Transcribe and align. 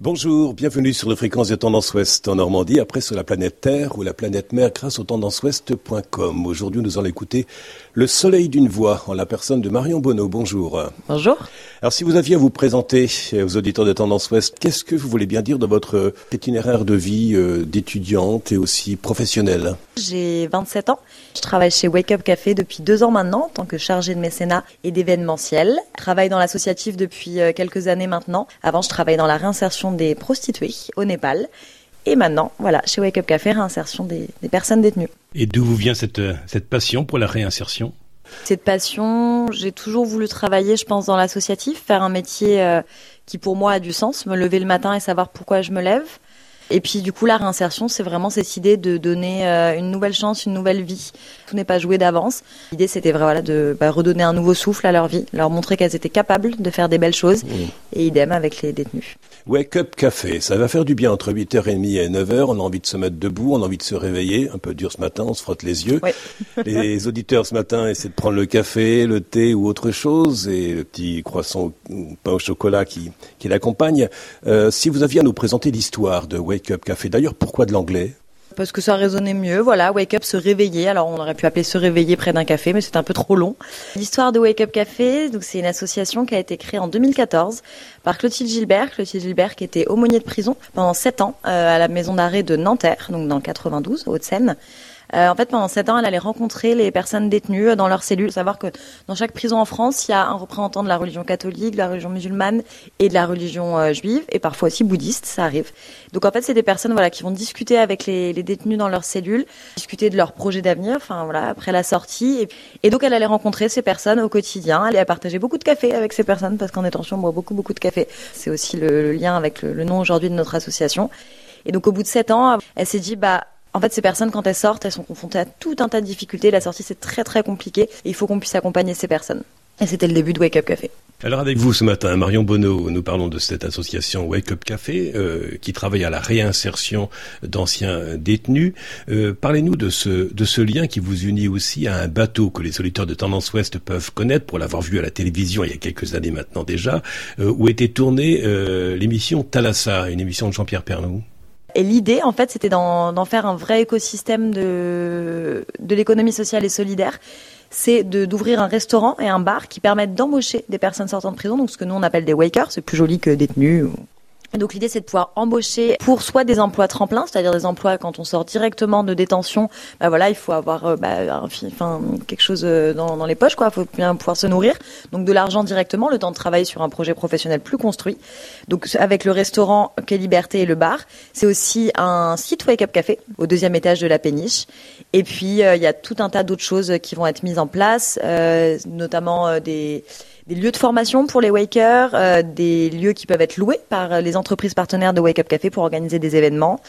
Bonjour, 0.00 0.54
bienvenue 0.54 0.94
sur 0.94 1.10
les 1.10 1.16
fréquences 1.16 1.48
des 1.48 1.56
tendances 1.56 1.92
ouest 1.92 2.28
en 2.28 2.36
Normandie, 2.36 2.78
après 2.78 3.00
sur 3.00 3.16
la 3.16 3.24
planète 3.24 3.60
Terre 3.60 3.98
ou 3.98 4.04
la 4.04 4.14
planète 4.14 4.52
mer 4.52 4.70
grâce 4.72 5.00
au 5.00 5.02
tendanceouest.com. 5.02 6.46
Aujourd'hui, 6.46 6.80
nous 6.82 6.98
allons 6.98 7.08
écouter 7.08 7.48
Le 7.94 8.06
soleil 8.06 8.48
d'une 8.48 8.68
voix 8.68 9.02
en 9.08 9.14
la 9.14 9.26
personne 9.26 9.60
de 9.60 9.68
Marion 9.68 9.98
Bonneau. 9.98 10.28
Bonjour. 10.28 10.80
Bonjour. 11.08 11.36
Alors, 11.82 11.92
si 11.92 12.04
vous 12.04 12.14
aviez 12.14 12.36
à 12.36 12.38
vous 12.38 12.48
présenter 12.48 13.10
aux 13.34 13.56
auditeurs 13.56 13.84
de 13.84 13.92
Tendance 13.92 14.30
Ouest, 14.30 14.56
qu'est-ce 14.60 14.84
que 14.84 14.94
vous 14.94 15.08
voulez 15.08 15.26
bien 15.26 15.42
dire 15.42 15.58
de 15.58 15.66
votre 15.66 16.14
itinéraire 16.30 16.84
de 16.84 16.94
vie 16.94 17.34
euh, 17.34 17.64
d'étudiante 17.64 18.52
et 18.52 18.56
aussi 18.56 18.94
professionnelle? 18.94 19.74
J'ai 19.96 20.46
27 20.46 20.90
ans. 20.90 21.00
Je 21.34 21.40
travaille 21.40 21.72
chez 21.72 21.88
Wake 21.88 22.12
Up 22.12 22.22
Café 22.22 22.54
depuis 22.54 22.84
deux 22.84 23.02
ans 23.02 23.10
maintenant 23.10 23.46
en 23.46 23.48
tant 23.48 23.64
que 23.64 23.78
chargée 23.78 24.14
de 24.14 24.20
mécénat 24.20 24.62
et 24.84 24.92
d'événementiel. 24.92 25.76
Je 25.96 26.02
travaille 26.04 26.28
dans 26.28 26.38
l'associatif 26.38 26.96
depuis 26.96 27.40
euh, 27.40 27.52
quelques 27.52 27.88
années 27.88 28.06
maintenant. 28.06 28.46
Avant, 28.62 28.80
je 28.80 28.88
travaillais 28.88 29.18
dans 29.18 29.26
la 29.26 29.38
réinsertion 29.38 29.87
des 29.92 30.14
prostituées 30.14 30.74
au 30.96 31.04
Népal. 31.04 31.48
Et 32.06 32.16
maintenant, 32.16 32.52
voilà, 32.58 32.82
chez 32.86 33.00
Wake 33.00 33.18
Up 33.18 33.26
Café, 33.26 33.52
réinsertion 33.52 34.04
des, 34.04 34.28
personnes 34.50 34.80
détenues. 34.80 35.08
Et 35.34 35.46
d'où 35.46 35.64
vous 35.64 35.76
vient 35.76 35.94
cette, 35.94 36.22
cette 36.46 36.68
passion 36.68 37.04
pour 37.04 37.18
la 37.18 37.26
réinsertion? 37.26 37.92
Cette 38.44 38.62
passion, 38.62 39.50
j'ai 39.52 39.72
toujours 39.72 40.04
voulu 40.04 40.28
travailler, 40.28 40.76
je 40.76 40.84
pense, 40.84 41.06
dans 41.06 41.16
l'associatif, 41.16 41.82
faire 41.82 42.02
un 42.02 42.08
métier 42.08 42.62
euh, 42.62 42.82
qui 43.26 43.38
pour 43.38 43.56
moi 43.56 43.72
a 43.72 43.80
du 43.80 43.92
sens, 43.92 44.26
me 44.26 44.36
lever 44.36 44.58
le 44.58 44.66
matin 44.66 44.94
et 44.94 45.00
savoir 45.00 45.28
pourquoi 45.28 45.62
je 45.62 45.72
me 45.72 45.80
lève. 45.80 46.06
Et 46.70 46.80
puis 46.80 47.00
du 47.00 47.12
coup, 47.12 47.26
la 47.26 47.36
réinsertion, 47.36 47.88
c'est 47.88 48.02
vraiment 48.02 48.30
cette 48.30 48.56
idée 48.56 48.76
de 48.76 48.96
donner 48.96 49.46
euh, 49.46 49.76
une 49.76 49.90
nouvelle 49.90 50.14
chance, 50.14 50.46
une 50.46 50.52
nouvelle 50.52 50.82
vie. 50.82 51.12
Tout 51.46 51.56
n'est 51.56 51.64
pas 51.64 51.78
joué 51.78 51.98
d'avance. 51.98 52.42
L'idée, 52.72 52.86
c'était 52.86 53.12
voilà 53.12 53.42
de 53.42 53.76
bah, 53.78 53.90
redonner 53.90 54.22
un 54.22 54.32
nouveau 54.32 54.54
souffle 54.54 54.86
à 54.86 54.92
leur 54.92 55.08
vie, 55.08 55.24
leur 55.32 55.50
montrer 55.50 55.76
qu'elles 55.76 55.96
étaient 55.96 56.08
capables 56.08 56.56
de 56.58 56.70
faire 56.70 56.88
des 56.88 56.98
belles 56.98 57.14
choses. 57.14 57.44
Mmh. 57.44 57.48
Et 57.94 58.06
idem 58.06 58.32
avec 58.32 58.62
les 58.62 58.72
détenus. 58.72 59.16
Wake 59.46 59.76
Up 59.76 59.96
Café, 59.96 60.40
ça 60.40 60.56
va 60.56 60.68
faire 60.68 60.84
du 60.84 60.94
bien 60.94 61.10
entre 61.10 61.32
8h30 61.32 61.98
et 61.98 62.08
9h. 62.08 62.44
On 62.48 62.60
a 62.60 62.62
envie 62.62 62.80
de 62.80 62.86
se 62.86 62.98
mettre 62.98 63.16
debout, 63.16 63.54
on 63.54 63.62
a 63.62 63.66
envie 63.66 63.78
de 63.78 63.82
se 63.82 63.94
réveiller. 63.94 64.50
Un 64.50 64.58
peu 64.58 64.74
dur 64.74 64.92
ce 64.92 65.00
matin, 65.00 65.24
on 65.26 65.32
se 65.32 65.42
frotte 65.42 65.62
les 65.62 65.86
yeux. 65.86 66.00
les 66.66 67.08
auditeurs 67.08 67.46
ce 67.46 67.54
matin 67.54 67.88
essaient 67.88 68.08
de 68.08 68.14
prendre 68.14 68.36
le 68.36 68.44
café, 68.44 69.06
le 69.06 69.20
thé 69.22 69.54
ou 69.54 69.66
autre 69.66 69.90
chose 69.90 70.48
et 70.48 70.74
le 70.74 70.84
petit 70.84 71.22
croissant 71.22 71.72
ou 71.88 72.16
pain 72.22 72.32
au 72.32 72.38
chocolat 72.38 72.84
qui, 72.84 73.10
qui 73.38 73.48
l'accompagne. 73.48 74.08
Euh, 74.46 74.70
si 74.70 74.90
vous 74.90 75.02
aviez 75.02 75.20
à 75.20 75.22
nous 75.22 75.32
présenter 75.32 75.70
l'histoire 75.70 76.26
de 76.26 76.36
Wake 76.36 76.57
Wake 76.58 76.72
Up 76.72 76.84
Café. 76.84 77.08
D'ailleurs, 77.08 77.34
pourquoi 77.34 77.66
de 77.66 77.72
l'anglais? 77.72 78.14
Parce 78.56 78.72
que 78.72 78.80
ça 78.80 78.96
résonnait 78.96 79.34
mieux. 79.34 79.60
Voilà, 79.60 79.92
Wake 79.92 80.14
Up, 80.14 80.24
se 80.24 80.36
réveiller. 80.36 80.88
Alors, 80.88 81.06
on 81.06 81.16
aurait 81.16 81.34
pu 81.34 81.46
appeler 81.46 81.62
se 81.62 81.78
réveiller 81.78 82.16
près 82.16 82.32
d'un 82.32 82.44
café, 82.44 82.72
mais 82.72 82.80
c'est 82.80 82.96
un 82.96 83.04
peu 83.04 83.14
trop 83.14 83.36
long. 83.36 83.54
L'histoire 83.94 84.32
de 84.32 84.40
Wake 84.40 84.60
Up 84.60 84.72
Café, 84.72 85.30
donc 85.30 85.44
c'est 85.44 85.60
une 85.60 85.66
association 85.66 86.26
qui 86.26 86.34
a 86.34 86.40
été 86.40 86.56
créée 86.56 86.80
en 86.80 86.88
2014 86.88 87.62
par 88.02 88.18
Clotilde 88.18 88.50
Gilbert. 88.50 88.90
Clotilde 88.90 89.22
Gilbert 89.22 89.54
qui 89.54 89.62
était 89.62 89.86
aumônier 89.86 90.18
de 90.18 90.24
prison 90.24 90.56
pendant 90.74 90.94
7 90.94 91.20
ans 91.20 91.38
euh, 91.46 91.76
à 91.76 91.78
la 91.78 91.86
maison 91.86 92.14
d'arrêt 92.14 92.42
de 92.42 92.56
Nanterre, 92.56 93.06
donc 93.12 93.28
dans 93.28 93.36
le 93.36 93.42
92, 93.42 94.08
Haute-Seine. 94.08 94.56
Euh, 95.14 95.28
en 95.28 95.34
fait, 95.34 95.46
pendant 95.46 95.68
sept 95.68 95.88
ans, 95.88 95.98
elle 95.98 96.04
allait 96.04 96.18
rencontrer 96.18 96.74
les 96.74 96.90
personnes 96.90 97.28
détenues 97.28 97.74
dans 97.76 97.88
leurs 97.88 98.02
cellules. 98.02 98.30
Savoir 98.30 98.58
que 98.58 98.66
dans 99.06 99.14
chaque 99.14 99.32
prison 99.32 99.58
en 99.58 99.64
France, 99.64 100.06
il 100.06 100.10
y 100.10 100.14
a 100.14 100.26
un 100.26 100.34
représentant 100.34 100.82
de 100.82 100.88
la 100.88 100.96
religion 100.96 101.24
catholique, 101.24 101.72
de 101.72 101.78
la 101.78 101.88
religion 101.88 102.10
musulmane 102.10 102.62
et 102.98 103.08
de 103.08 103.14
la 103.14 103.26
religion 103.26 103.78
euh, 103.78 103.92
juive, 103.92 104.22
et 104.30 104.38
parfois 104.38 104.68
aussi 104.68 104.84
bouddhiste, 104.84 105.24
ça 105.24 105.44
arrive. 105.44 105.70
Donc 106.12 106.24
en 106.24 106.30
fait, 106.30 106.42
c'est 106.42 106.54
des 106.54 106.62
personnes 106.62 106.92
voilà 106.92 107.10
qui 107.10 107.22
vont 107.22 107.30
discuter 107.30 107.78
avec 107.78 108.06
les, 108.06 108.32
les, 108.32 108.42
détenus 108.42 108.78
dans 108.78 108.88
leurs 108.88 109.04
cellules, 109.04 109.46
discuter 109.76 110.10
de 110.10 110.16
leurs 110.16 110.32
projets 110.32 110.62
d'avenir, 110.62 110.96
enfin 110.96 111.24
voilà, 111.24 111.48
après 111.48 111.72
la 111.72 111.82
sortie. 111.82 112.46
Et, 112.82 112.90
donc 112.90 113.02
elle 113.02 113.14
allait 113.14 113.26
rencontrer 113.26 113.68
ces 113.68 113.82
personnes 113.82 114.20
au 114.20 114.28
quotidien. 114.28 114.84
Elle 114.86 114.96
allait 114.96 115.04
partager 115.04 115.38
beaucoup 115.38 115.58
de 115.58 115.64
café 115.64 115.94
avec 115.94 116.12
ces 116.12 116.24
personnes 116.24 116.58
parce 116.58 116.70
qu'en 116.70 116.82
détention, 116.82 117.16
on 117.16 117.20
boit 117.20 117.32
beaucoup 117.32 117.54
beaucoup 117.54 117.74
de 117.74 117.80
café. 117.80 118.08
C'est 118.32 118.50
aussi 118.50 118.76
le, 118.76 118.88
le, 118.88 119.12
lien 119.12 119.36
avec 119.36 119.62
le, 119.62 119.72
le 119.72 119.84
nom 119.84 119.98
aujourd'hui 119.98 120.28
de 120.28 120.34
notre 120.34 120.54
association. 120.54 121.10
Et 121.66 121.72
donc 121.72 121.86
au 121.86 121.92
bout 121.92 122.02
de 122.02 122.08
sept 122.08 122.30
ans, 122.30 122.58
elle 122.76 122.86
s'est 122.86 123.00
dit 123.00 123.16
bah 123.16 123.44
en 123.74 123.80
fait, 123.80 123.92
ces 123.92 124.02
personnes, 124.02 124.30
quand 124.30 124.46
elles 124.46 124.54
sortent, 124.54 124.84
elles 124.84 124.92
sont 124.92 125.02
confrontées 125.02 125.38
à 125.38 125.44
tout 125.44 125.76
un 125.80 125.88
tas 125.88 126.00
de 126.00 126.06
difficultés. 126.06 126.50
La 126.50 126.60
sortie, 126.60 126.82
c'est 126.82 127.00
très 127.00 127.24
très 127.24 127.42
compliqué. 127.42 127.88
Il 128.04 128.14
faut 128.14 128.26
qu'on 128.26 128.40
puisse 128.40 128.54
accompagner 128.54 128.94
ces 128.94 129.08
personnes. 129.08 129.42
Et 129.80 129.86
c'était 129.86 130.08
le 130.08 130.14
début 130.14 130.32
de 130.32 130.40
Wake 130.40 130.56
Up 130.56 130.64
Café. 130.64 130.90
Alors 131.22 131.40
avec 131.40 131.58
vous 131.58 131.72
ce 131.72 131.82
matin, 131.82 132.16
Marion 132.16 132.44
Bonneau, 132.44 132.90
nous 132.90 133.02
parlons 133.02 133.26
de 133.26 133.40
cette 133.40 133.64
association 133.64 134.26
Wake 134.26 134.52
Up 134.52 134.64
Café 134.64 135.12
euh, 135.14 135.56
qui 135.60 135.72
travaille 135.72 136.04
à 136.04 136.10
la 136.10 136.20
réinsertion 136.20 137.10
d'anciens 137.42 138.16
détenus. 138.16 138.72
Euh, 139.08 139.34
parlez-nous 139.34 139.74
de 139.74 139.90
ce, 139.90 140.32
de 140.32 140.44
ce 140.44 140.60
lien 140.60 140.86
qui 140.86 141.00
vous 141.00 141.24
unit 141.24 141.48
aussi 141.48 141.88
à 141.88 141.96
un 141.96 142.08
bateau 142.08 142.50
que 142.50 142.62
les 142.62 142.80
auditeurs 142.80 143.06
de 143.06 143.14
Tendance 143.14 143.52
Ouest 143.52 143.78
peuvent 143.78 144.12
connaître 144.12 144.46
pour 144.46 144.60
l'avoir 144.60 144.80
vu 144.82 144.98
à 144.98 145.02
la 145.02 145.10
télévision 145.10 145.64
il 145.64 145.70
y 145.70 145.74
a 145.74 145.76
quelques 145.76 146.14
années 146.14 146.30
maintenant 146.30 146.62
déjà, 146.62 147.02
euh, 147.40 147.52
où 147.56 147.68
était 147.68 147.88
tournée 147.88 148.40
l'émission 148.96 149.42
Thalassa, 149.42 150.10
une 150.10 150.20
émission 150.20 150.48
de 150.48 150.52
Jean-Pierre 150.54 150.82
Pernou. 150.82 151.22
Et 151.78 151.84
l'idée, 151.84 152.22
en 152.24 152.32
fait, 152.32 152.50
c'était 152.50 152.68
d'en 152.68 153.24
faire 153.24 153.46
un 153.46 153.54
vrai 153.54 153.82
écosystème 153.82 154.52
de, 154.52 155.64
de 155.78 155.94
l'économie 155.94 156.32
sociale 156.32 156.64
et 156.64 156.68
solidaire. 156.68 157.20
C'est 157.70 158.02
d'ouvrir 158.02 158.60
un 158.60 158.66
restaurant 158.66 159.14
et 159.20 159.28
un 159.28 159.38
bar 159.38 159.68
qui 159.68 159.78
permettent 159.78 160.16
d'embaucher 160.16 160.64
des 160.68 160.78
personnes 160.78 161.06
sortant 161.06 161.30
de 161.30 161.36
prison, 161.36 161.56
donc 161.56 161.70
ce 161.70 161.78
que 161.78 161.84
nous 161.84 161.94
on 161.94 162.02
appelle 162.02 162.24
des 162.24 162.32
wakers, 162.32 162.72
c'est 162.72 162.80
plus 162.80 162.96
joli 162.96 163.20
que 163.20 163.30
détenus 163.30 163.84
donc 164.56 164.72
l'idée 164.72 164.88
c'est 164.88 165.00
de 165.00 165.04
pouvoir 165.04 165.32
embaucher 165.36 165.96
pour 166.00 166.22
soit 166.22 166.44
des 166.44 166.58
emplois 166.58 166.88
tremplins, 166.88 167.26
c'est-à-dire 167.26 167.52
des 167.52 167.66
emplois 167.66 167.98
quand 167.98 168.18
on 168.18 168.24
sort 168.24 168.46
directement 168.46 169.04
de 169.04 169.12
détention, 169.12 169.68
bah 170.00 170.08
voilà 170.08 170.30
il 170.30 170.34
faut 170.34 170.52
avoir 170.52 170.86
euh, 170.86 170.96
bah, 170.96 171.42
enfin 171.66 172.00
quelque 172.26 172.40
chose 172.40 172.62
euh, 172.64 172.94
dans, 172.94 173.18
dans, 173.18 173.26
les 173.26 173.34
poches 173.34 173.56
quoi, 173.56 173.70
faut 173.70 173.86
bien 173.94 174.14
pouvoir 174.16 174.36
se 174.38 174.46
nourrir, 174.46 174.74
donc 175.12 175.26
de 175.26 175.32
l'argent 175.32 175.64
directement, 175.64 176.08
le 176.08 176.18
temps 176.18 176.30
de 176.30 176.36
travailler 176.36 176.64
sur 176.64 176.80
un 176.80 176.88
projet 176.88 177.12
professionnel 177.12 177.60
plus 177.60 177.76
construit. 177.76 178.16
Donc 178.68 178.88
avec 178.98 179.24
le 179.24 179.32
restaurant 179.32 179.92
Quai 180.06 180.16
Liberté 180.16 180.60
et 180.60 180.66
le 180.66 180.74
bar, 180.74 181.00
c'est 181.34 181.46
aussi 181.46 181.90
un 181.96 182.36
site 182.38 182.64
Wake 182.66 182.80
Up 182.80 182.92
Café 182.92 183.18
au 183.36 183.46
deuxième 183.46 183.74
étage 183.74 184.00
de 184.00 184.06
la 184.06 184.18
péniche, 184.18 184.66
et 185.12 185.24
puis 185.24 185.62
euh, 185.62 185.76
il 185.76 185.82
y 185.82 185.86
a 185.86 185.92
tout 185.92 186.16
un 186.20 186.30
tas 186.30 186.42
d'autres 186.42 186.62
choses 186.62 186.94
qui 187.02 187.14
vont 187.14 187.26
être 187.26 187.42
mises 187.42 187.58
en 187.58 187.66
place, 187.66 188.18
notamment 188.86 189.60
des 189.60 190.04
des 190.48 190.54
lieux 190.54 190.72
de 190.72 190.76
formation 190.76 191.26
pour 191.26 191.40
les 191.40 191.50
wakers, 191.50 192.10
euh, 192.14 192.42
des 192.42 192.88
lieux 192.88 193.12
qui 193.12 193.26
peuvent 193.26 193.40
être 193.40 193.58
loués 193.58 193.80
par 193.90 194.22
les 194.22 194.34
entreprises 194.34 194.74
partenaires 194.74 195.12
de 195.12 195.20
Wake 195.20 195.38
Up 195.38 195.48
Café 195.48 195.68
pour 195.70 195.82
organiser 195.82 196.18
des 196.18 196.36
événements. 196.36 196.80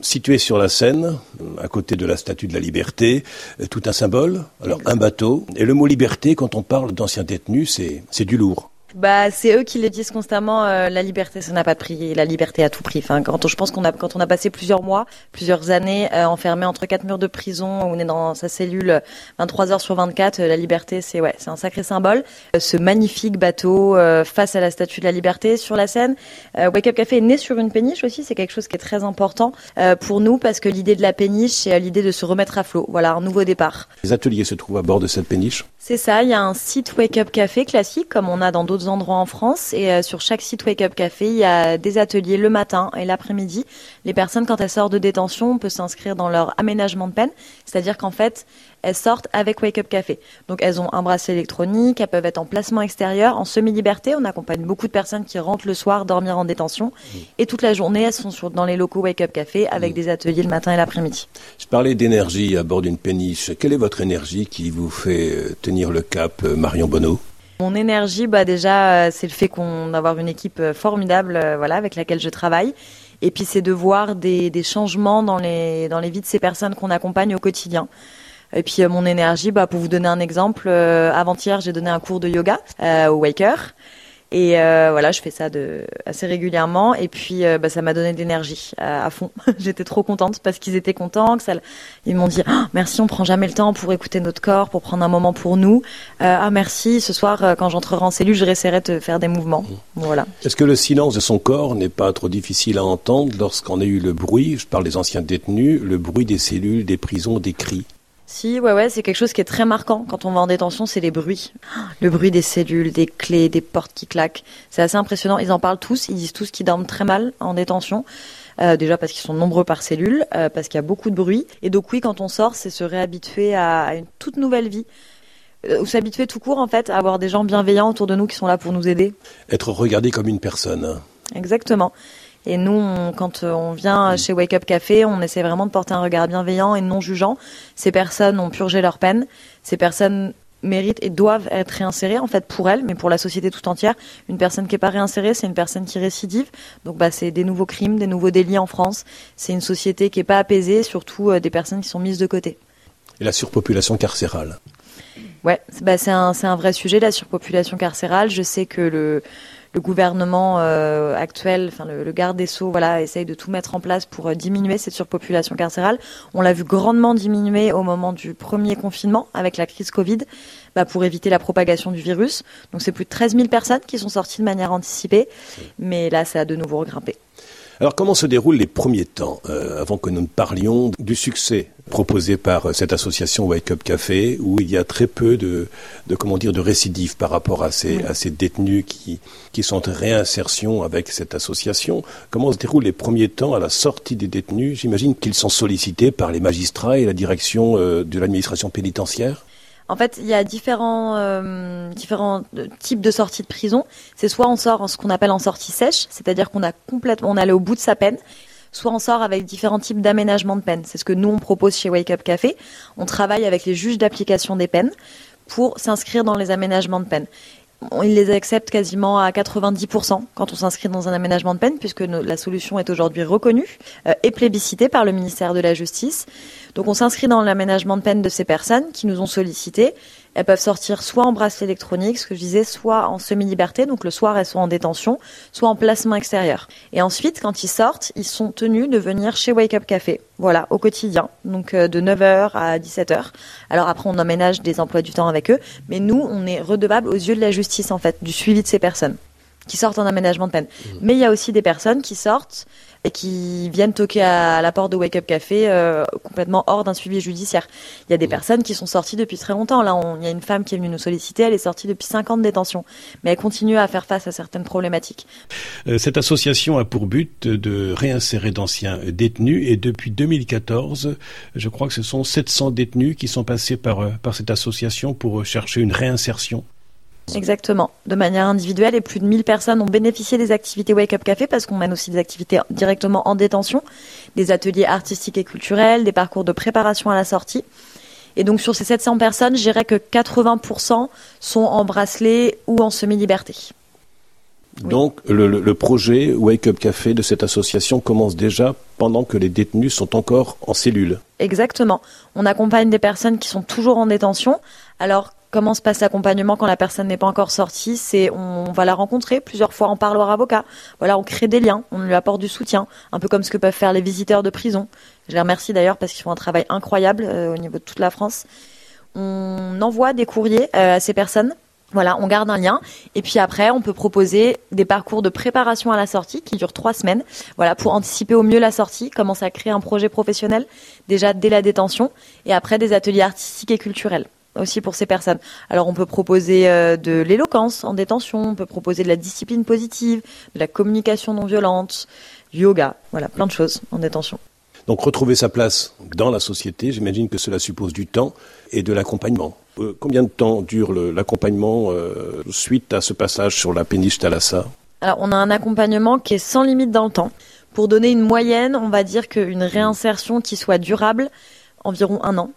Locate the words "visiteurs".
314.00-314.42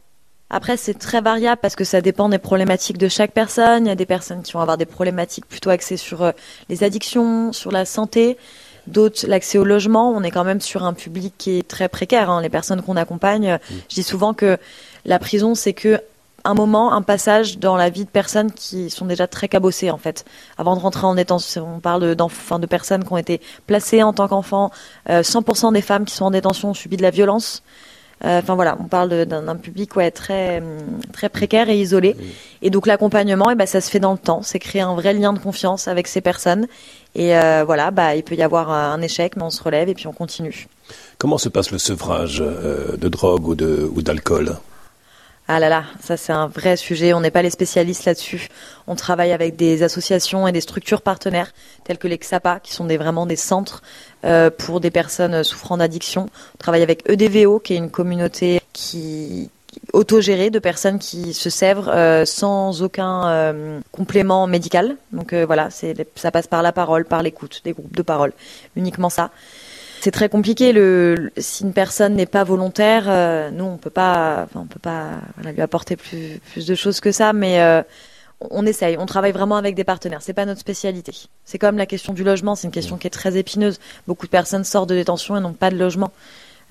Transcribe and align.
Après, 0.50 0.78
c'est 0.78 0.94
très 0.94 1.22
variable 1.22 1.60
parce 1.62 1.76
que 1.76 1.84
ça 1.84 2.02
dépend 2.02 2.30
des 2.30 2.38
problématiques 2.38 3.00
de 3.00 3.08
chaque 3.08 3.32
personne. 3.32 3.86
Il 3.86 3.90
y 3.90 3.92
a 3.92 3.96
des 3.96 4.06
personnes 4.06 4.44
qui 4.44 4.54
vont 4.54 4.60
avoir 4.60 4.78
des 4.78 4.86
problématiques 4.86 5.48
plutôt 5.48 5.72
axées 5.72 5.98
sur 5.98 6.22
euh, 6.22 6.32
les 6.70 6.84
addictions, 6.84 7.52
sur 7.52 7.72
la 7.72 7.86
santé. 7.86 8.38
D'autres, 8.86 9.26
l'accès 9.28 9.58
au 9.58 9.64
logement. 9.64 10.12
On 10.12 10.22
est 10.22 10.30
quand 10.30 10.44
même 10.44 10.62
sur 10.62 10.84
un 10.84 10.94
public 10.94 11.34
qui 11.40 11.58
est 11.58 11.68
très 11.68 11.90
précaire. 11.90 12.30
Hein. 12.30 12.42
Les 12.42 12.50
personnes 12.50 12.84
qu'on 12.84 12.96
accompagne, 12.96 13.54
mm. 13.56 13.76
je 13.90 13.96
dis 13.96 14.04
souvent 14.04 14.36
que 14.36 14.60
la 15.06 15.18
prison, 15.18 15.56
c'est 15.56 15.74
que 15.74 16.00
un 16.44 16.54
moment, 16.54 16.94
un 16.94 17.02
passage 17.02 17.58
dans 17.58 17.76
la 17.76 17.90
vie 17.90 18.06
de 18.06 18.10
personnes 18.10 18.52
qui 18.52 18.92
sont 18.92 19.08
déjà 19.08 19.26
très 19.26 19.48
cabossées 19.48 19.90
en 19.90 19.98
fait. 19.98 20.26
Avant 20.60 20.76
de 20.76 20.80
rentrer 20.80 21.08
en 21.08 21.16
détention, 21.16 21.78
on 21.78 21.80
parle 21.80 22.02
de, 22.02 22.14
de 22.14 22.66
personnes 22.68 23.04
qui 23.04 23.12
ont 23.12 23.18
été 23.18 23.42
placées 23.66 24.04
en 24.04 24.14
tant 24.14 24.28
qu'enfants. 24.28 24.70
100% 25.10 25.74
des 25.74 25.82
femmes 25.82 26.06
qui 26.06 26.14
sont 26.14 26.26
en 26.26 26.30
détention 26.30 26.70
ont 26.70 26.74
subi 26.76 26.98
de 26.98 27.02
la 27.02 27.10
violence. 27.10 27.64
Euh, 28.26 28.40
enfin 28.40 28.56
voilà, 28.56 28.78
on 28.80 28.86
parle 28.86 29.26
d'un 29.26 29.56
public 29.56 29.96
ouais, 29.96 30.10
très, 30.12 30.64
très 31.14 31.30
précaire 31.30 31.70
et 31.70 31.80
isolé. 31.80 32.16
Et 32.62 32.70
donc 32.70 32.88
l'accompagnement, 32.88 33.52
eh 33.52 33.56
ben, 33.56 33.68
ça 33.68 33.82
se 33.82 33.90
fait 33.90 34.00
dans 34.00 34.14
le 34.14 34.18
temps. 34.18 34.42
C'est 34.42 34.60
créer 34.60 34.82
un 34.82 34.96
vrai 34.96 35.14
lien 35.14 35.34
de 35.34 35.40
confiance 35.40 35.88
avec 35.88 36.08
ces 36.08 36.22
personnes. 36.22 36.68
Et 37.14 37.38
euh, 37.38 37.64
voilà, 37.66 37.92
bah, 37.92 38.16
il 38.16 38.24
peut 38.24 38.36
y 38.36 38.44
avoir 38.44 38.72
un 38.72 39.02
échec, 39.02 39.36
mais 39.38 39.44
on 39.44 39.50
se 39.50 39.62
relève 39.62 39.90
et 39.90 39.94
puis 39.94 40.08
on 40.08 40.14
continue. 40.14 40.68
Comment 41.18 41.38
se 41.38 41.50
passe 41.50 41.72
le 41.72 41.78
sevrage 41.78 42.42
euh, 42.42 42.98
de 42.98 43.08
drogue 43.08 43.48
ou 43.48 44.02
d'alcool? 44.02 44.58
Ah 45.48 45.60
là 45.60 45.70
là, 45.70 45.84
ça 46.02 46.18
c'est 46.18 46.34
un 46.34 46.48
vrai 46.48 46.76
sujet. 46.76 47.14
On 47.14 47.20
n'est 47.20 47.30
pas 47.30 47.44
les 47.44 47.52
spécialistes 47.52 48.06
là-dessus. 48.06 48.50
On 48.88 48.96
travaille 48.96 49.32
avec 49.32 49.56
des 49.56 49.84
associations 49.84 50.48
et 50.48 50.52
des 50.52 50.62
structures 50.62 51.04
partenaires 51.04 51.52
telles 51.84 52.00
que 52.00 52.08
les 52.08 52.18
XAPA, 52.18 52.60
qui 52.62 52.74
sont 52.74 52.86
des, 52.86 52.98
vraiment 52.98 53.28
des 53.28 53.36
centres 53.36 53.84
euh, 54.26 54.50
pour 54.50 54.80
des 54.80 54.90
personnes 54.90 55.44
souffrant 55.44 55.78
d'addiction. 55.78 56.30
On 56.56 56.58
travaille 56.58 56.82
avec 56.82 57.08
EDVO, 57.08 57.60
qui 57.60 57.74
est 57.76 57.78
une 57.78 57.92
communauté 57.92 58.60
qui 58.74 59.52
autogérée 59.94 60.50
de 60.50 60.58
personnes 60.58 61.00
qui 61.00 61.34
se 61.34 61.50
sèvrent 61.50 61.90
euh, 61.90 62.24
sans 62.26 62.82
aucun 62.82 63.28
euh, 63.28 63.80
complément 63.92 64.48
médical. 64.48 64.96
Donc 65.12 65.34
voilà, 65.34 65.70
ça 65.70 66.32
passe 66.32 66.48
par 66.48 66.64
la 66.64 66.72
parole, 66.72 67.06
par 67.06 67.22
l'écoute, 67.22 67.62
des 67.64 67.74
groupes 67.74 67.96
de 67.96 68.02
parole, 68.02 68.34
uniquement 68.76 69.12
ça 69.12 69.30
c'est 70.02 70.12
très 70.12 70.30
compliqué. 70.30 70.74
Le, 70.74 71.32
si 71.38 71.64
une 71.64 71.74
personne 71.74 72.16
n'est 72.16 72.26
pas 72.26 72.44
volontaire, 72.44 73.06
euh, 73.08 73.50
nous 73.52 73.66
on 73.66 73.78
peut 73.78 73.90
pas, 73.90 74.48
on 74.56 74.66
peut 74.66 74.80
pas 74.80 75.12
lui 75.44 75.62
apporter 75.62 75.96
plus, 75.96 76.40
plus 76.52 76.66
de 76.66 76.76
choses 76.76 77.00
que 77.00 77.12
ça, 77.12 77.34
mais 77.34 77.62
euh, 77.62 77.82
on 78.40 78.66
essaye. 78.66 78.98
On 78.98 79.06
travaille 79.06 79.32
vraiment 79.32 79.56
avec 79.56 79.76
des 79.76 79.84
partenaires. 79.84 80.22
C'est 80.22 80.34
pas 80.34 80.46
notre 80.46 80.60
spécialité. 80.60 81.14
C'est 81.46 81.58
comme 81.58 81.78
la 81.78 81.86
question 81.86 82.14
du 82.14 82.24
logement. 82.24 82.56
C'est 82.56 82.68
une 82.68 82.74
question 82.74 82.98
qui 82.98 83.08
est 83.08 83.12
très 83.12 83.38
épineuse. 83.38 83.80
Beaucoup 84.08 84.26
de 84.26 84.32
personnes 84.32 84.64
sortent 84.64 84.90
de 84.90 84.96
détention 84.96 85.38
et 85.38 85.40
n'ont 85.40 85.54
pas 85.54 85.72
de 85.72 85.78
logement. 85.78 86.12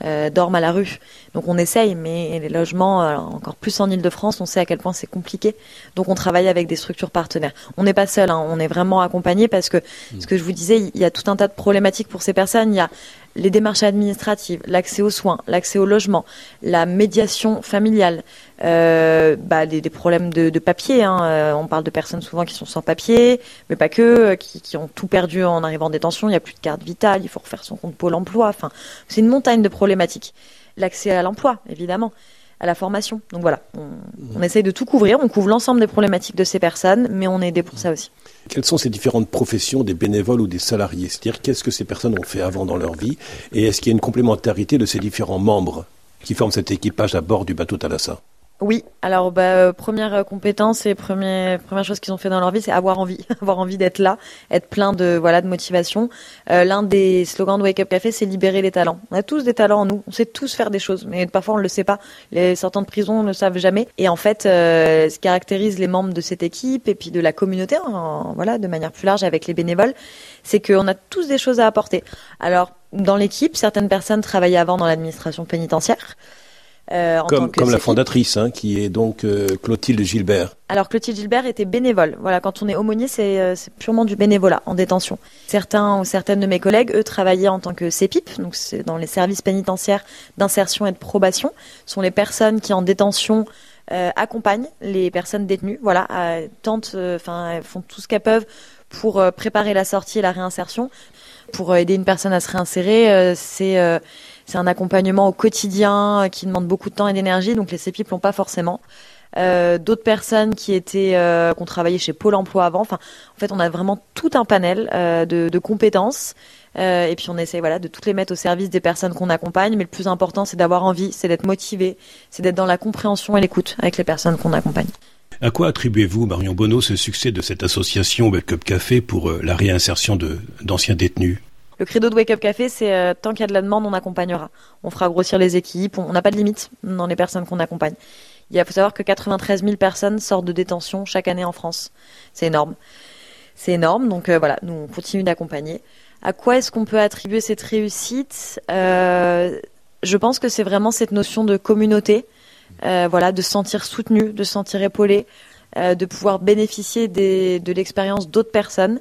Euh, 0.04 0.28
dorment 0.28 0.56
à 0.56 0.60
la 0.60 0.70
rue. 0.70 0.98
Donc 1.32 1.44
on 1.48 1.56
essaye, 1.56 1.94
mais 1.94 2.38
les 2.38 2.50
logements, 2.50 2.98
encore 3.32 3.54
plus 3.54 3.80
en 3.80 3.90
Ile-de-France, 3.90 4.40
on 4.40 4.44
sait 4.44 4.60
à 4.60 4.66
quel 4.66 4.76
point 4.76 4.92
c'est 4.92 5.06
compliqué. 5.06 5.56
Donc 5.96 6.08
on 6.08 6.14
travaille 6.14 6.46
avec 6.48 6.66
des 6.66 6.76
structures 6.76 7.10
partenaires. 7.10 7.52
On 7.78 7.84
n'est 7.84 7.94
pas 7.94 8.06
seul, 8.06 8.30
hein. 8.30 8.44
on 8.50 8.58
est 8.58 8.66
vraiment 8.66 9.00
accompagné 9.00 9.48
parce 9.48 9.70
que, 9.70 9.78
mmh. 9.78 10.20
ce 10.20 10.26
que 10.26 10.36
je 10.36 10.42
vous 10.42 10.52
disais, 10.52 10.90
il 10.94 11.00
y 11.00 11.04
a 11.04 11.10
tout 11.10 11.30
un 11.30 11.36
tas 11.36 11.48
de 11.48 11.54
problématiques 11.54 12.08
pour 12.08 12.20
ces 12.20 12.34
personnes. 12.34 12.74
Il 12.74 12.76
y 12.76 12.80
a 12.80 12.90
les 13.36 13.50
démarches 13.50 13.82
administratives, 13.82 14.60
l'accès 14.66 15.02
aux 15.02 15.10
soins, 15.10 15.38
l'accès 15.46 15.78
au 15.78 15.86
logement, 15.86 16.24
la 16.62 16.86
médiation 16.86 17.62
familiale, 17.62 18.22
euh, 18.62 19.36
bah, 19.38 19.66
des, 19.66 19.82
problèmes 19.90 20.32
de, 20.32 20.58
papier. 20.58 21.02
Hein. 21.02 21.18
Euh, 21.22 21.52
on 21.52 21.66
parle 21.66 21.84
de 21.84 21.90
personnes 21.90 22.22
souvent 22.22 22.44
qui 22.44 22.54
sont 22.54 22.66
sans 22.66 22.82
papier, 22.82 23.40
mais 23.68 23.76
pas 23.76 23.88
que, 23.88 24.02
euh, 24.02 24.36
qui, 24.36 24.76
ont 24.76 24.88
tout 24.94 25.06
perdu 25.06 25.44
en 25.44 25.64
arrivant 25.64 25.86
en 25.86 25.90
détention. 25.90 26.28
Il 26.28 26.32
n'y 26.32 26.36
a 26.36 26.40
plus 26.40 26.54
de 26.54 26.60
carte 26.60 26.82
vitale, 26.82 27.22
il 27.24 27.28
faut 27.28 27.40
refaire 27.40 27.64
son 27.64 27.76
compte 27.76 27.96
Pôle 27.96 28.14
emploi. 28.14 28.48
Enfin, 28.48 28.70
c'est 29.08 29.20
une 29.20 29.28
montagne 29.28 29.62
de 29.62 29.68
problématiques. 29.68 30.34
L'accès 30.76 31.10
à 31.10 31.22
l'emploi, 31.22 31.58
évidemment 31.68 32.12
à 32.64 32.66
la 32.66 32.74
formation. 32.74 33.20
Donc 33.30 33.42
voilà, 33.42 33.60
on, 33.78 34.38
on 34.38 34.42
essaye 34.42 34.62
de 34.62 34.70
tout 34.70 34.86
couvrir, 34.86 35.18
on 35.22 35.28
couvre 35.28 35.48
l'ensemble 35.48 35.80
des 35.80 35.86
problématiques 35.86 36.34
de 36.34 36.44
ces 36.44 36.58
personnes, 36.58 37.08
mais 37.10 37.28
on 37.28 37.40
est 37.42 37.48
aidé 37.48 37.62
pour 37.62 37.78
ça 37.78 37.92
aussi. 37.92 38.10
Quelles 38.48 38.64
sont 38.64 38.78
ces 38.78 38.88
différentes 38.88 39.28
professions 39.28 39.84
des 39.84 39.94
bénévoles 39.94 40.40
ou 40.40 40.46
des 40.46 40.58
salariés? 40.58 41.08
C'est-à-dire 41.08 41.40
qu'est-ce 41.42 41.62
que 41.62 41.70
ces 41.70 41.84
personnes 41.84 42.18
ont 42.18 42.24
fait 42.24 42.40
avant 42.40 42.64
dans 42.64 42.76
leur 42.76 42.94
vie? 42.94 43.18
Et 43.52 43.64
est-ce 43.64 43.80
qu'il 43.80 43.90
y 43.90 43.94
a 43.94 43.96
une 43.96 44.00
complémentarité 44.00 44.78
de 44.78 44.86
ces 44.86 44.98
différents 44.98 45.38
membres 45.38 45.84
qui 46.22 46.34
forment 46.34 46.52
cet 46.52 46.70
équipage 46.70 47.14
à 47.14 47.20
bord 47.20 47.44
du 47.44 47.54
bateau 47.54 47.76
Thalassa? 47.76 48.20
Oui, 48.64 48.82
alors 49.02 49.30
bah, 49.30 49.42
euh, 49.42 49.72
première 49.74 50.14
euh, 50.14 50.24
compétence 50.24 50.86
et 50.86 50.94
première 50.94 51.60
première 51.60 51.84
chose 51.84 52.00
qu'ils 52.00 52.14
ont 52.14 52.16
fait 52.16 52.30
dans 52.30 52.40
leur 52.40 52.50
vie, 52.50 52.62
c'est 52.62 52.72
avoir 52.72 52.98
envie, 52.98 53.18
avoir 53.42 53.58
envie 53.58 53.76
d'être 53.76 53.98
là, 53.98 54.16
être 54.50 54.68
plein 54.68 54.94
de 54.94 55.18
voilà 55.20 55.42
de 55.42 55.46
motivation. 55.46 56.08
Euh, 56.50 56.64
L'un 56.64 56.82
des 56.82 57.26
slogans 57.26 57.58
de 57.58 57.62
Wake 57.62 57.80
Up 57.80 57.90
Café, 57.90 58.10
c'est 58.10 58.24
libérer 58.24 58.62
les 58.62 58.70
talents. 58.70 59.00
On 59.10 59.16
a 59.16 59.22
tous 59.22 59.44
des 59.44 59.52
talents 59.52 59.80
en 59.80 59.84
nous, 59.84 60.02
on 60.08 60.10
sait 60.12 60.24
tous 60.24 60.54
faire 60.54 60.70
des 60.70 60.78
choses, 60.78 61.04
mais 61.06 61.26
parfois 61.26 61.54
on 61.54 61.56
le 61.58 61.68
sait 61.68 61.84
pas. 61.84 61.98
Les 62.32 62.56
sortants 62.56 62.80
de 62.80 62.86
prison 62.86 63.22
ne 63.22 63.28
le 63.28 63.32
savent 63.34 63.58
jamais. 63.58 63.86
Et 63.98 64.08
en 64.08 64.16
fait, 64.16 64.46
euh, 64.46 65.10
ce 65.10 65.16
qui 65.16 65.20
caractérise 65.20 65.78
les 65.78 65.86
membres 65.86 66.14
de 66.14 66.22
cette 66.22 66.42
équipe 66.42 66.88
et 66.88 66.94
puis 66.94 67.10
de 67.10 67.20
la 67.20 67.34
communauté, 67.34 67.76
voilà, 68.34 68.56
de 68.56 68.66
manière 68.66 68.92
plus 68.92 69.04
large 69.04 69.24
avec 69.24 69.46
les 69.46 69.52
bénévoles, 69.52 69.92
c'est 70.42 70.64
qu'on 70.64 70.88
a 70.88 70.94
tous 70.94 71.28
des 71.28 71.36
choses 71.38 71.60
à 71.60 71.66
apporter. 71.66 72.02
Alors 72.40 72.72
dans 72.94 73.16
l'équipe, 73.16 73.56
certaines 73.56 73.88
personnes 73.88 74.22
travaillaient 74.22 74.56
avant 74.56 74.78
dans 74.78 74.86
l'administration 74.86 75.44
pénitentiaire. 75.44 76.16
Euh, 76.92 77.22
comme, 77.22 77.50
comme 77.50 77.70
la 77.70 77.78
fondatrice, 77.78 78.36
hein, 78.36 78.50
qui 78.50 78.82
est 78.82 78.90
donc 78.90 79.24
euh, 79.24 79.48
Clotilde 79.62 80.02
Gilbert. 80.02 80.54
Alors 80.68 80.90
Clotilde 80.90 81.16
Gilbert 81.16 81.46
était 81.46 81.64
bénévole. 81.64 82.16
Voilà, 82.20 82.40
quand 82.40 82.62
on 82.62 82.68
est 82.68 82.76
aumônier, 82.76 83.08
c'est 83.08 83.40
euh, 83.40 83.54
purement 83.78 84.04
du 84.04 84.16
bénévolat 84.16 84.62
en 84.66 84.74
détention. 84.74 85.18
Certains 85.46 86.00
ou 86.00 86.04
certaines 86.04 86.40
de 86.40 86.46
mes 86.46 86.60
collègues, 86.60 86.92
eux, 86.94 87.02
travaillaient 87.02 87.48
en 87.48 87.58
tant 87.58 87.72
que 87.72 87.88
CEPIP, 87.88 88.38
donc 88.38 88.54
c'est 88.54 88.82
dans 88.82 88.98
les 88.98 89.06
services 89.06 89.40
pénitentiaires 89.40 90.04
d'insertion 90.36 90.84
et 90.84 90.92
de 90.92 90.98
probation. 90.98 91.52
Ce 91.86 91.94
sont 91.94 92.02
les 92.02 92.10
personnes 92.10 92.60
qui 92.60 92.72
en 92.72 92.82
détention 92.82 93.46
accompagnent 94.16 94.66
les 94.80 95.10
personnes 95.10 95.46
détenues. 95.46 95.78
Voilà, 95.82 96.08
tentent, 96.62 96.96
enfin, 96.96 97.60
font 97.62 97.82
tout 97.86 98.00
ce 98.00 98.08
qu'elles 98.08 98.20
peuvent 98.20 98.46
pour 98.88 99.22
préparer 99.36 99.74
la 99.74 99.84
sortie 99.84 100.20
et 100.20 100.22
la 100.22 100.32
réinsertion. 100.32 100.90
Pour 101.52 101.76
aider 101.76 101.94
une 101.94 102.06
personne 102.06 102.32
à 102.32 102.40
se 102.40 102.50
réinsérer, 102.50 103.34
c'est 103.36 104.00
c'est 104.46 104.58
un 104.58 104.66
accompagnement 104.66 105.28
au 105.28 105.32
quotidien 105.32 106.24
euh, 106.24 106.28
qui 106.28 106.46
demande 106.46 106.66
beaucoup 106.66 106.90
de 106.90 106.94
temps 106.94 107.08
et 107.08 107.12
d'énergie, 107.12 107.54
donc 107.54 107.70
les 107.70 107.78
CEPIP 107.78 108.08
l'ont 108.10 108.18
pas 108.18 108.32
forcément. 108.32 108.80
Euh, 109.36 109.78
d'autres 109.78 110.04
personnes 110.04 110.54
qui 110.54 110.74
étaient 110.74 111.16
euh, 111.16 111.52
ont 111.58 111.64
travaillé 111.64 111.98
chez 111.98 112.12
Pôle 112.12 112.36
Emploi 112.36 112.64
avant. 112.64 112.80
Enfin, 112.80 112.98
en 113.36 113.40
fait, 113.40 113.50
on 113.50 113.58
a 113.58 113.68
vraiment 113.68 113.98
tout 114.14 114.30
un 114.34 114.44
panel 114.44 114.88
de, 115.28 115.58
compétences. 115.58 116.34
Et 116.76 117.14
puis 117.16 117.30
on 117.30 117.38
essaie 117.38 117.60
voilà 117.60 117.78
de 117.78 117.86
toutes 117.86 118.06
les 118.06 118.14
mettre 118.14 118.32
au 118.32 118.36
service 118.36 118.68
des 118.70 118.80
personnes 118.80 119.14
qu'on 119.14 119.30
accompagne. 119.30 119.76
Mais 119.76 119.84
le 119.84 119.90
plus 119.90 120.06
important, 120.06 120.44
c'est 120.44 120.56
d'avoir 120.56 120.84
envie, 120.84 121.10
c'est 121.12 121.26
d'être 121.26 121.46
motivé, 121.46 121.96
c'est 122.30 122.42
d'être 122.42 122.54
dans 122.54 122.66
la 122.66 122.78
compréhension 122.78 123.36
et 123.36 123.40
l'écoute 123.40 123.76
avec 123.80 123.96
les 123.96 124.04
personnes 124.04 124.36
qu'on 124.36 124.52
accompagne. 124.52 124.86
À 125.40 125.50
quoi 125.50 125.68
attribuez-vous, 125.68 126.26
Marion 126.26 126.52
Bonneau, 126.52 126.80
ce 126.80 126.94
succès 126.94 127.32
de 127.32 127.42
cette 127.42 127.64
association 127.64 128.28
Wake 128.28 128.52
Up 128.52 128.64
Café 128.64 129.00
pour 129.00 129.32
la 129.32 129.56
réinsertion 129.56 130.16
d'anciens 130.62 130.94
détenus? 130.94 131.38
Le 131.78 131.84
credo 131.84 132.08
de 132.08 132.14
Wake 132.14 132.30
Up 132.30 132.40
Café, 132.40 132.68
c'est 132.68 132.92
euh, 132.92 133.14
tant 133.20 133.32
qu'il 133.32 133.40
y 133.40 133.44
a 133.44 133.46
de 133.48 133.52
la 133.52 133.62
demande, 133.62 133.86
on 133.86 133.92
accompagnera. 133.92 134.50
On 134.82 134.90
fera 134.90 135.08
grossir 135.08 135.38
les 135.38 135.56
équipes. 135.56 135.98
On 135.98 136.12
n'a 136.12 136.22
pas 136.22 136.30
de 136.30 136.36
limite 136.36 136.70
dans 136.82 137.06
les 137.06 137.16
personnes 137.16 137.46
qu'on 137.46 137.58
accompagne. 137.58 137.94
Il 138.50 138.64
faut 138.64 138.72
savoir 138.72 138.94
que 138.94 139.02
93 139.02 139.64
000 139.64 139.76
personnes 139.76 140.18
sortent 140.18 140.44
de 140.44 140.52
détention 140.52 141.04
chaque 141.04 141.28
année 141.28 141.44
en 141.44 141.52
France. 141.52 141.90
C'est 142.32 142.46
énorme. 142.46 142.74
C'est 143.56 143.72
énorme. 143.72 144.08
Donc 144.08 144.28
euh, 144.28 144.38
voilà, 144.38 144.58
nous 144.62 144.72
on 144.72 144.86
continue 144.86 145.22
d'accompagner. 145.22 145.80
À 146.22 146.32
quoi 146.32 146.56
est-ce 146.56 146.70
qu'on 146.70 146.84
peut 146.84 147.00
attribuer 147.00 147.40
cette 147.40 147.62
réussite? 147.62 148.60
Euh, 148.70 149.58
Je 150.02 150.16
pense 150.16 150.38
que 150.38 150.48
c'est 150.48 150.62
vraiment 150.62 150.90
cette 150.90 151.12
notion 151.12 151.44
de 151.44 151.56
communauté. 151.56 152.26
voilà, 152.82 153.32
de 153.32 153.42
se 153.42 153.50
sentir 153.50 153.84
soutenu, 153.84 154.32
de 154.32 154.44
se 154.44 154.52
sentir 154.52 154.82
épaulé, 154.82 155.26
de 155.76 156.06
pouvoir 156.06 156.38
bénéficier 156.38 157.08
de 157.08 157.72
l'expérience 157.72 158.28
d'autres 158.28 158.50
personnes 158.52 159.00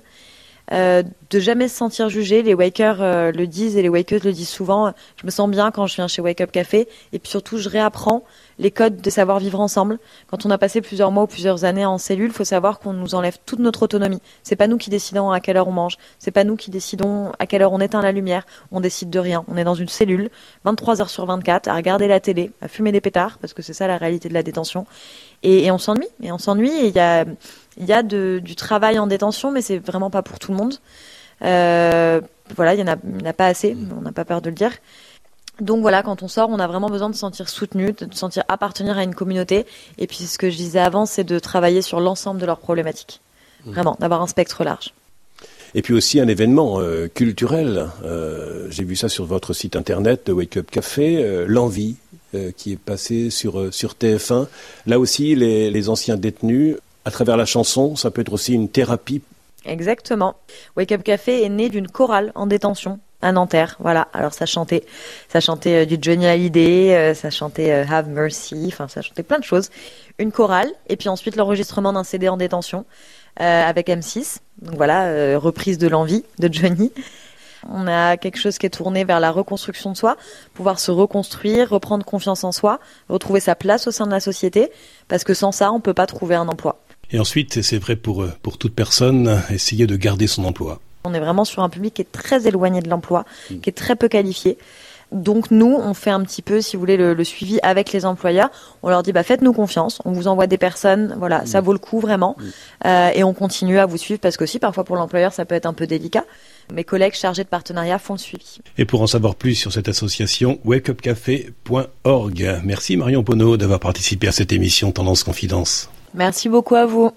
euh, 0.71 1.03
de 1.29 1.39
jamais 1.39 1.67
se 1.67 1.75
sentir 1.75 2.09
jugé. 2.09 2.41
Les 2.41 2.53
wakers 2.53 3.01
euh, 3.01 3.31
le 3.31 3.47
disent 3.47 3.75
et 3.75 3.81
les 3.81 3.89
wakers 3.89 4.21
le 4.23 4.31
disent 4.31 4.49
souvent. 4.49 4.93
Je 5.17 5.25
me 5.25 5.31
sens 5.31 5.49
bien 5.49 5.71
quand 5.71 5.87
je 5.87 5.95
viens 5.95 6.07
chez 6.07 6.21
Wake 6.21 6.41
Up 6.41 6.51
Café. 6.51 6.87
Et 7.11 7.19
puis 7.19 7.29
surtout, 7.29 7.57
je 7.57 7.67
réapprends 7.69 8.23
les 8.59 8.71
codes 8.71 9.01
de 9.01 9.09
savoir 9.09 9.39
vivre 9.39 9.59
ensemble. 9.59 9.99
Quand 10.27 10.45
on 10.45 10.51
a 10.51 10.57
passé 10.57 10.81
plusieurs 10.81 11.11
mois 11.11 11.23
ou 11.23 11.27
plusieurs 11.27 11.65
années 11.65 11.85
en 11.85 11.97
cellule, 11.97 12.31
faut 12.31 12.43
savoir 12.43 12.79
qu'on 12.79 12.93
nous 12.93 13.15
enlève 13.15 13.37
toute 13.45 13.59
notre 13.59 13.83
autonomie. 13.83 14.21
C'est 14.43 14.55
pas 14.55 14.67
nous 14.67 14.77
qui 14.77 14.89
décidons 14.89 15.31
à 15.31 15.39
quelle 15.39 15.57
heure 15.57 15.67
on 15.67 15.71
mange. 15.71 15.97
C'est 16.19 16.31
pas 16.31 16.43
nous 16.43 16.55
qui 16.55 16.71
décidons 16.71 17.31
à 17.39 17.47
quelle 17.47 17.61
heure 17.61 17.73
on 17.73 17.79
éteint 17.79 18.01
la 18.01 18.11
lumière. 18.11 18.45
On 18.71 18.79
décide 18.79 19.09
de 19.09 19.19
rien. 19.19 19.43
On 19.47 19.57
est 19.57 19.63
dans 19.63 19.75
une 19.75 19.89
cellule, 19.89 20.29
23 20.63 21.01
heures 21.01 21.09
sur 21.09 21.25
24, 21.25 21.67
à 21.67 21.75
regarder 21.75 22.07
la 22.07 22.19
télé, 22.19 22.51
à 22.61 22.67
fumer 22.67 22.91
des 22.91 23.01
pétards, 23.01 23.37
parce 23.39 23.53
que 23.53 23.61
c'est 23.61 23.73
ça 23.73 23.87
la 23.87 23.97
réalité 23.97 24.29
de 24.29 24.33
la 24.33 24.43
détention. 24.43 24.85
Et, 25.43 25.65
et 25.65 25.71
on 25.71 25.77
s'ennuie. 25.77 26.07
Et 26.21 26.31
on 26.31 26.37
s'ennuie. 26.37 26.71
Et 26.71 26.87
il 26.87 26.95
y 26.95 26.99
a 26.99 27.25
il 27.77 27.85
y 27.85 27.93
a 27.93 28.03
du 28.03 28.55
travail 28.55 28.99
en 28.99 29.07
détention, 29.07 29.51
mais 29.51 29.61
c'est 29.61 29.79
vraiment 29.79 30.09
pas 30.09 30.21
pour 30.21 30.39
tout 30.39 30.51
le 30.51 30.57
monde. 30.57 30.75
Euh, 31.43 32.21
voilà, 32.55 32.73
il 32.73 32.79
y 32.79 32.83
en 32.83 32.87
a, 32.87 33.33
pas 33.33 33.47
assez, 33.47 33.75
on 33.97 34.01
n'a 34.01 34.11
pas 34.11 34.25
peur 34.25 34.41
de 34.41 34.49
le 34.49 34.55
dire. 34.55 34.71
Donc 35.59 35.81
voilà, 35.81 36.01
quand 36.03 36.23
on 36.23 36.27
sort, 36.27 36.49
on 36.49 36.59
a 36.59 36.67
vraiment 36.67 36.89
besoin 36.89 37.09
de 37.09 37.13
se 37.13 37.19
sentir 37.19 37.47
soutenu, 37.47 37.93
de 37.93 38.11
se 38.11 38.19
sentir 38.19 38.43
appartenir 38.47 38.97
à 38.97 39.03
une 39.03 39.13
communauté. 39.13 39.65
Et 39.97 40.07
puis 40.07 40.17
ce 40.19 40.37
que 40.37 40.49
je 40.49 40.57
disais 40.57 40.79
avant, 40.79 41.05
c'est 41.05 41.23
de 41.23 41.39
travailler 41.39 41.81
sur 41.81 41.99
l'ensemble 41.99 42.39
de 42.39 42.45
leurs 42.45 42.59
problématiques. 42.59 43.21
Mmh. 43.65 43.71
Vraiment, 43.71 43.97
d'avoir 43.99 44.21
un 44.21 44.27
spectre 44.27 44.63
large. 44.63 44.93
Et 45.75 45.81
puis 45.81 45.93
aussi 45.93 46.19
un 46.19 46.27
événement 46.27 46.79
euh, 46.79 47.07
culturel. 47.07 47.87
Euh, 48.03 48.67
j'ai 48.69 48.83
vu 48.83 48.95
ça 48.95 49.09
sur 49.09 49.25
votre 49.25 49.53
site 49.53 49.75
internet 49.75 50.27
de 50.27 50.33
Wake 50.33 50.57
Up 50.57 50.69
Café, 50.69 51.45
l'envie 51.47 51.95
qui 52.57 52.73
est 52.73 52.79
passé 52.79 53.29
sur, 53.29 53.73
sur 53.73 53.93
TF1. 53.93 54.47
Là 54.85 54.99
aussi, 54.99 55.35
les, 55.35 55.89
anciens 55.89 56.17
détenus 56.17 56.77
à 57.05 57.11
travers 57.11 57.37
la 57.37 57.45
chanson, 57.45 57.95
ça 57.95 58.11
peut 58.11 58.21
être 58.21 58.33
aussi 58.33 58.53
une 58.53 58.69
thérapie. 58.69 59.21
Exactement. 59.65 60.35
Wake 60.75 60.91
Up 60.91 61.03
Café 61.03 61.43
est 61.43 61.49
né 61.49 61.69
d'une 61.69 61.87
chorale 61.87 62.31
en 62.35 62.47
détention 62.47 62.99
à 63.21 63.31
Nanterre. 63.31 63.77
Voilà. 63.79 64.07
Alors 64.13 64.33
ça 64.33 64.45
chantait, 64.45 64.83
ça 65.29 65.39
chantait 65.39 65.85
du 65.85 65.97
Johnny 66.01 66.25
Hallyday, 66.25 67.13
ça 67.13 67.29
chantait 67.29 67.71
Have 67.71 68.09
Mercy, 68.09 68.65
enfin 68.67 68.87
ça 68.87 69.01
chantait 69.01 69.23
plein 69.23 69.39
de 69.39 69.43
choses. 69.43 69.69
Une 70.19 70.31
chorale 70.31 70.69
et 70.87 70.97
puis 70.97 71.09
ensuite 71.09 71.35
l'enregistrement 71.35 71.93
d'un 71.93 72.03
CD 72.03 72.29
en 72.29 72.37
détention 72.37 72.85
avec 73.37 73.87
M6. 73.87 74.37
Donc 74.61 74.75
voilà, 74.75 75.37
reprise 75.39 75.77
de 75.77 75.87
l'envie 75.87 76.23
de 76.39 76.51
Johnny. 76.51 76.91
On 77.69 77.87
a 77.87 78.17
quelque 78.17 78.37
chose 78.37 78.57
qui 78.57 78.65
est 78.65 78.69
tourné 78.71 79.03
vers 79.03 79.19
la 79.19 79.31
reconstruction 79.31 79.91
de 79.91 79.97
soi, 79.97 80.17
pouvoir 80.53 80.79
se 80.79 80.91
reconstruire, 80.91 81.69
reprendre 81.69 82.05
confiance 82.05 82.43
en 82.43 82.51
soi, 82.51 82.79
retrouver 83.09 83.39
sa 83.39 83.55
place 83.55 83.87
au 83.87 83.91
sein 83.91 84.05
de 84.05 84.11
la 84.11 84.19
société, 84.19 84.69
parce 85.07 85.23
que 85.23 85.33
sans 85.33 85.51
ça, 85.51 85.71
on 85.71 85.77
ne 85.77 85.81
peut 85.81 85.93
pas 85.93 86.07
trouver 86.07 86.35
un 86.35 86.47
emploi. 86.47 86.81
Et 87.11 87.19
ensuite, 87.19 87.61
c'est 87.61 87.77
vrai 87.77 87.95
pour, 87.95 88.25
pour 88.41 88.57
toute 88.57 88.73
personne, 88.73 89.41
essayer 89.49 89.87
de 89.87 89.95
garder 89.95 90.27
son 90.27 90.45
emploi. 90.45 90.79
On 91.05 91.13
est 91.13 91.19
vraiment 91.19 91.45
sur 91.45 91.61
un 91.61 91.69
public 91.69 91.95
qui 91.95 92.01
est 92.01 92.11
très 92.11 92.47
éloigné 92.47 92.81
de 92.81 92.89
l'emploi, 92.89 93.25
mm. 93.51 93.59
qui 93.59 93.69
est 93.69 93.73
très 93.73 93.95
peu 93.95 94.07
qualifié. 94.07 94.57
Donc 95.13 95.51
nous, 95.51 95.75
on 95.79 95.93
fait 95.93 96.09
un 96.09 96.21
petit 96.23 96.41
peu, 96.41 96.59
si 96.59 96.75
vous 96.75 96.79
voulez, 96.79 96.97
le, 96.97 97.23
suivi 97.23 97.59
avec 97.61 97.91
les 97.91 98.05
employeurs. 98.05 98.49
On 98.81 98.89
leur 98.89 99.03
dit, 99.03 99.11
bah, 99.11 99.23
faites-nous 99.23 99.53
confiance, 99.53 100.01
on 100.05 100.11
vous 100.11 100.27
envoie 100.27 100.47
des 100.47 100.57
personnes, 100.57 101.15
voilà, 101.19 101.45
ça 101.45 101.61
mm. 101.61 101.65
vaut 101.65 101.73
le 101.73 101.79
coup 101.79 101.99
vraiment, 101.99 102.35
mm. 102.37 102.43
euh, 102.87 103.09
et 103.13 103.23
on 103.23 103.33
continue 103.33 103.77
à 103.77 103.85
vous 103.85 103.97
suivre 103.97 104.19
parce 104.19 104.37
que 104.37 104.43
aussi 104.43 104.59
parfois 104.59 104.83
pour 104.83 104.95
l'employeur 104.95 105.31
ça 105.31 105.45
peut 105.45 105.55
être 105.55 105.67
un 105.67 105.73
peu 105.73 105.85
délicat. 105.87 106.25
Mes 106.71 106.83
collègues 106.83 107.13
chargés 107.13 107.43
de 107.43 107.49
partenariat 107.49 107.99
font 107.99 108.13
le 108.13 108.19
suivi. 108.19 108.59
Et 108.77 108.85
pour 108.85 109.01
en 109.01 109.07
savoir 109.07 109.35
plus 109.35 109.55
sur 109.55 109.73
cette 109.73 109.87
association, 109.87 110.59
wakeupcafé.org. 110.65 112.61
Merci 112.63 112.97
Marion 112.97 113.23
Pono 113.23 113.57
d'avoir 113.57 113.79
participé 113.79 114.27
à 114.27 114.31
cette 114.31 114.53
émission 114.53 114.91
Tendance 114.91 115.23
Confidence. 115.23 115.89
Merci 116.13 116.49
beaucoup 116.49 116.75
à 116.75 116.85
vous. 116.85 117.11